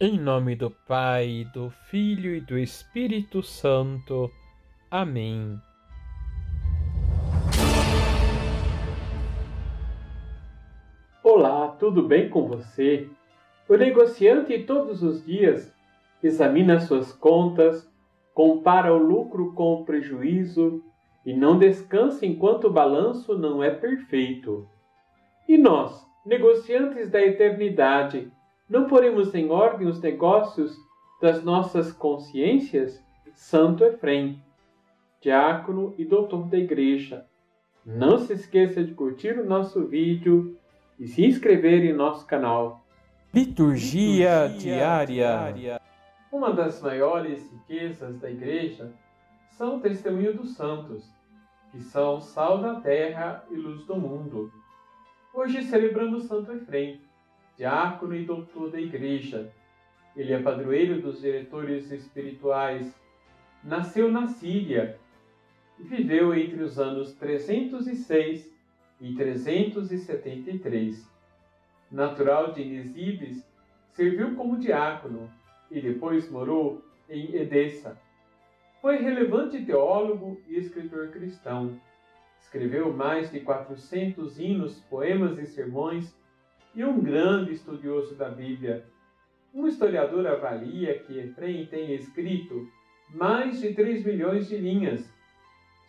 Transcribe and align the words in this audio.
Em 0.00 0.16
nome 0.16 0.54
do 0.54 0.70
Pai, 0.70 1.44
do 1.52 1.70
Filho 1.90 2.32
e 2.32 2.40
do 2.40 2.56
Espírito 2.56 3.42
Santo. 3.42 4.30
Amém. 4.88 5.60
Olá, 11.20 11.74
tudo 11.80 12.04
bem 12.04 12.30
com 12.30 12.46
você? 12.46 13.08
O 13.68 13.74
negociante 13.74 14.56
todos 14.62 15.02
os 15.02 15.26
dias 15.26 15.74
examina 16.22 16.78
suas 16.78 17.12
contas, 17.12 17.92
compara 18.32 18.94
o 18.94 18.98
lucro 18.98 19.52
com 19.52 19.74
o 19.74 19.84
prejuízo 19.84 20.80
e 21.26 21.34
não 21.34 21.58
descansa 21.58 22.24
enquanto 22.24 22.68
o 22.68 22.72
balanço 22.72 23.36
não 23.36 23.64
é 23.64 23.70
perfeito. 23.70 24.64
E 25.48 25.58
nós, 25.58 26.06
negociantes 26.24 27.10
da 27.10 27.20
eternidade, 27.20 28.30
não 28.68 28.86
poremos 28.86 29.34
em 29.34 29.50
ordem 29.50 29.86
os 29.86 30.00
negócios 30.00 30.76
das 31.20 31.42
nossas 31.42 31.92
consciências? 31.92 33.02
Santo 33.34 33.84
Efrem, 33.84 34.42
diácono 35.20 35.94
e 35.96 36.04
doutor 36.04 36.48
da 36.48 36.58
igreja. 36.58 37.26
Não 37.86 38.18
se 38.18 38.32
esqueça 38.32 38.82
de 38.82 38.92
curtir 38.92 39.38
o 39.38 39.46
nosso 39.46 39.86
vídeo 39.86 40.58
e 40.98 41.06
se 41.06 41.24
inscrever 41.24 41.84
em 41.84 41.92
nosso 41.92 42.26
canal. 42.26 42.84
Liturgia, 43.32 44.46
Liturgia 44.46 44.74
diária. 44.74 45.06
diária. 45.06 45.80
Uma 46.32 46.52
das 46.52 46.82
maiores 46.82 47.50
riquezas 47.50 48.18
da 48.18 48.30
igreja 48.30 48.92
são 49.50 49.76
o 49.76 49.80
testemunho 49.80 50.36
dos 50.36 50.54
santos 50.54 51.08
que 51.70 51.80
são 51.80 52.20
sal 52.20 52.60
da 52.60 52.80
terra 52.80 53.44
e 53.50 53.54
luz 53.54 53.84
do 53.84 53.96
mundo. 53.96 54.50
Hoje 55.32 55.62
celebramos 55.62 56.24
Santo 56.24 56.52
Efrem, 56.52 57.00
diácono 57.58 58.14
e 58.14 58.24
doutor 58.24 58.70
da 58.70 58.80
Igreja. 58.80 59.52
Ele 60.16 60.32
é 60.32 60.40
padroeiro 60.40 61.02
dos 61.02 61.20
diretores 61.20 61.90
espirituais. 61.90 62.98
Nasceu 63.62 64.10
na 64.10 64.28
Síria 64.28 64.98
e 65.78 65.82
viveu 65.82 66.34
entre 66.34 66.62
os 66.62 66.78
anos 66.78 67.12
306 67.14 68.50
e 69.00 69.14
373. 69.14 71.06
Natural 71.90 72.52
de 72.52 72.64
Nisibis, 72.64 73.46
serviu 73.92 74.34
como 74.36 74.58
diácono 74.58 75.30
e 75.70 75.80
depois 75.80 76.30
morou 76.30 76.82
em 77.10 77.34
Edessa 77.34 77.98
foi 78.80 78.98
relevante 78.98 79.64
teólogo 79.64 80.40
e 80.46 80.56
escritor 80.56 81.08
cristão. 81.08 81.78
Escreveu 82.40 82.92
mais 82.92 83.30
de 83.30 83.40
400 83.40 84.38
hinos, 84.38 84.80
poemas 84.88 85.38
e 85.38 85.46
sermões 85.46 86.16
e 86.74 86.84
um 86.84 87.00
grande 87.00 87.52
estudioso 87.52 88.14
da 88.14 88.28
Bíblia. 88.28 88.84
Um 89.54 89.66
historiador 89.66 90.26
avalia 90.26 90.98
que 90.98 91.18
Efrem 91.18 91.66
tem 91.66 91.94
escrito 91.94 92.68
mais 93.10 93.60
de 93.60 93.74
3 93.74 94.04
milhões 94.04 94.48
de 94.48 94.56
linhas. 94.56 95.10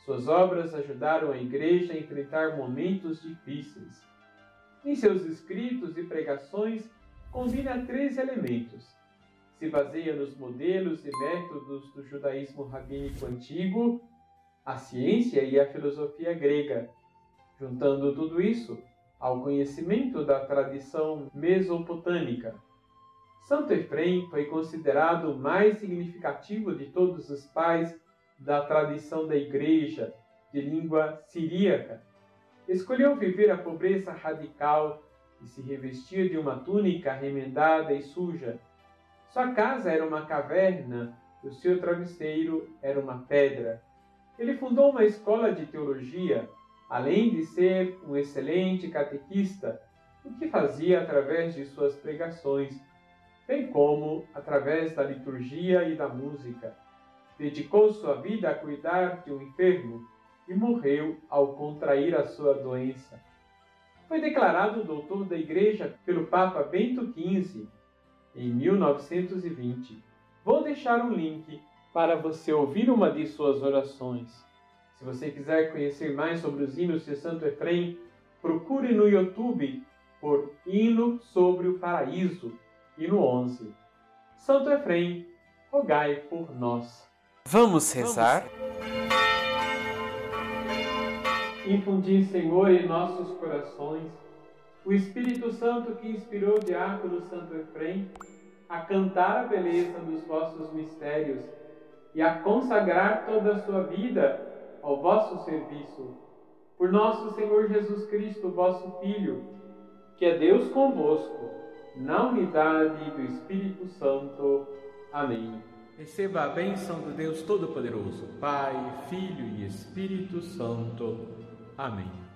Suas 0.05 0.27
obras 0.27 0.73
ajudaram 0.73 1.31
a 1.31 1.37
igreja 1.37 1.93
a 1.93 1.97
enfrentar 1.97 2.57
momentos 2.57 3.21
difíceis. 3.21 4.01
Em 4.83 4.95
seus 4.95 5.25
escritos 5.25 5.97
e 5.97 6.03
pregações, 6.03 6.89
combina 7.31 7.85
três 7.85 8.17
elementos: 8.17 8.87
se 9.59 9.69
baseia 9.69 10.15
nos 10.15 10.35
modelos 10.37 11.05
e 11.05 11.11
métodos 11.11 11.93
do 11.93 12.03
judaísmo 12.07 12.63
rabínico 12.63 13.25
antigo, 13.25 14.01
a 14.65 14.77
ciência 14.77 15.43
e 15.43 15.59
a 15.59 15.67
filosofia 15.67 16.33
grega, 16.33 16.89
juntando 17.59 18.15
tudo 18.15 18.41
isso 18.41 18.81
ao 19.19 19.41
conhecimento 19.41 20.23
da 20.25 20.39
tradição 20.39 21.29
mesopotâmica. 21.33 22.55
Santo 23.43 23.73
Efrem 23.73 24.27
foi 24.29 24.45
considerado 24.45 25.31
o 25.31 25.37
mais 25.37 25.79
significativo 25.79 26.73
de 26.73 26.85
todos 26.85 27.29
os 27.29 27.45
pais 27.47 27.93
da 28.37 28.65
tradição 28.65 29.27
da 29.27 29.35
Igreja 29.35 30.13
de 30.53 30.61
língua 30.61 31.21
siríaca. 31.27 32.01
Escolheu 32.67 33.15
viver 33.15 33.51
a 33.51 33.57
pobreza 33.57 34.11
radical 34.11 35.03
e 35.41 35.47
se 35.47 35.61
revestia 35.61 36.29
de 36.29 36.37
uma 36.37 36.57
túnica 36.57 37.11
remendada 37.11 37.93
e 37.93 38.01
suja 38.01 38.59
sua 39.29 39.51
casa 39.53 39.91
era 39.91 40.05
uma 40.05 40.25
caverna 40.25 41.15
e 41.43 41.47
o 41.47 41.53
seu 41.53 41.79
travesseiro 41.79 42.67
era 42.81 42.99
uma 42.99 43.19
pedra. 43.19 43.81
Ele 44.39 44.57
fundou 44.57 44.89
uma 44.89 45.03
escola 45.03 45.51
de 45.51 45.67
teologia, 45.67 46.49
além 46.89 47.29
de 47.29 47.45
ser 47.45 47.99
um 48.07 48.17
excelente 48.17 48.87
catequista, 48.87 49.79
o 50.25 50.33
que 50.33 50.47
fazia 50.47 51.01
através 51.01 51.53
de 51.53 51.65
suas 51.65 51.95
pregações, 51.95 52.75
bem 53.47 53.67
como 53.67 54.25
através 54.33 54.95
da 54.95 55.03
liturgia 55.03 55.87
e 55.87 55.95
da 55.95 56.07
música. 56.07 56.75
Dedicou 57.37 57.93
sua 57.93 58.15
vida 58.15 58.49
a 58.49 58.55
cuidar 58.55 59.23
de 59.23 59.31
um 59.31 59.41
enfermo 59.41 60.05
e 60.47 60.53
morreu 60.53 61.17
ao 61.29 61.53
contrair 61.53 62.15
a 62.15 62.25
sua 62.25 62.55
doença. 62.55 63.21
Foi 64.07 64.19
declarado 64.19 64.83
doutor 64.83 65.25
da 65.25 65.37
Igreja 65.37 65.95
pelo 66.03 66.25
Papa 66.25 66.63
Bento 66.63 67.13
XV 67.13 67.67
em 68.35 68.49
1920. 68.49 70.03
Vou 70.43 70.63
deixar 70.63 71.05
um 71.05 71.13
link 71.13 71.61
para 71.93 72.15
você 72.15 72.51
ouvir 72.51 72.89
uma 72.89 73.11
de 73.11 73.27
suas 73.27 73.61
orações. 73.61 74.48
Se 74.99 75.05
você 75.05 75.31
quiser 75.31 75.71
conhecer 75.71 76.13
mais 76.13 76.41
sobre 76.41 76.61
os 76.61 76.77
hinos 76.77 77.05
de 77.05 77.15
Santo 77.15 77.45
Efrem, 77.45 77.97
procure 78.41 78.93
no 78.93 79.07
YouTube 79.07 79.81
por 80.19 80.51
Hino 80.67 81.21
sobre 81.21 81.69
o 81.69 81.79
Paraíso, 81.79 82.51
hino 82.97 83.23
11. 83.23 83.73
Santo 84.35 84.69
Efrem, 84.69 85.25
rogai 85.71 86.15
por 86.29 86.53
nós. 86.53 87.09
Vamos 87.47 87.93
rezar? 87.93 88.43
Infundi, 91.65 92.25
Senhor, 92.25 92.69
em 92.69 92.85
nossos 92.85 93.37
corações 93.37 94.11
o 94.83 94.91
Espírito 94.91 95.49
Santo 95.53 95.95
que 95.95 96.09
inspirou 96.09 96.57
o 96.57 96.65
diácono 96.65 97.21
Santo 97.21 97.55
Efrem 97.55 98.11
a 98.67 98.81
cantar 98.81 99.45
a 99.45 99.47
beleza 99.47 99.97
dos 99.99 100.21
vossos 100.25 100.73
mistérios 100.73 101.45
e 102.13 102.21
a 102.21 102.39
consagrar 102.39 103.25
toda 103.25 103.53
a 103.53 103.59
sua 103.59 103.83
vida 103.83 104.58
ao 104.81 105.01
vosso 105.01 105.43
serviço. 105.45 106.17
Por 106.77 106.91
nosso 106.91 107.35
Senhor 107.35 107.67
Jesus 107.67 108.05
Cristo, 108.09 108.49
vosso 108.49 108.99
Filho, 109.01 109.43
que 110.17 110.25
é 110.25 110.37
Deus 110.37 110.69
convosco, 110.69 111.49
na 111.95 112.29
unidade 112.29 113.11
do 113.11 113.21
Espírito 113.21 113.87
Santo. 113.87 114.67
Amém. 115.11 115.61
Receba 115.97 116.43
a 116.43 116.49
bênção 116.49 117.01
do 117.01 117.11
Deus 117.11 117.41
Todo-Poderoso, 117.41 118.25
Pai, 118.39 118.73
Filho 119.09 119.45
e 119.57 119.65
Espírito 119.65 120.39
Santo. 120.41 121.27
Amém. 121.77 122.28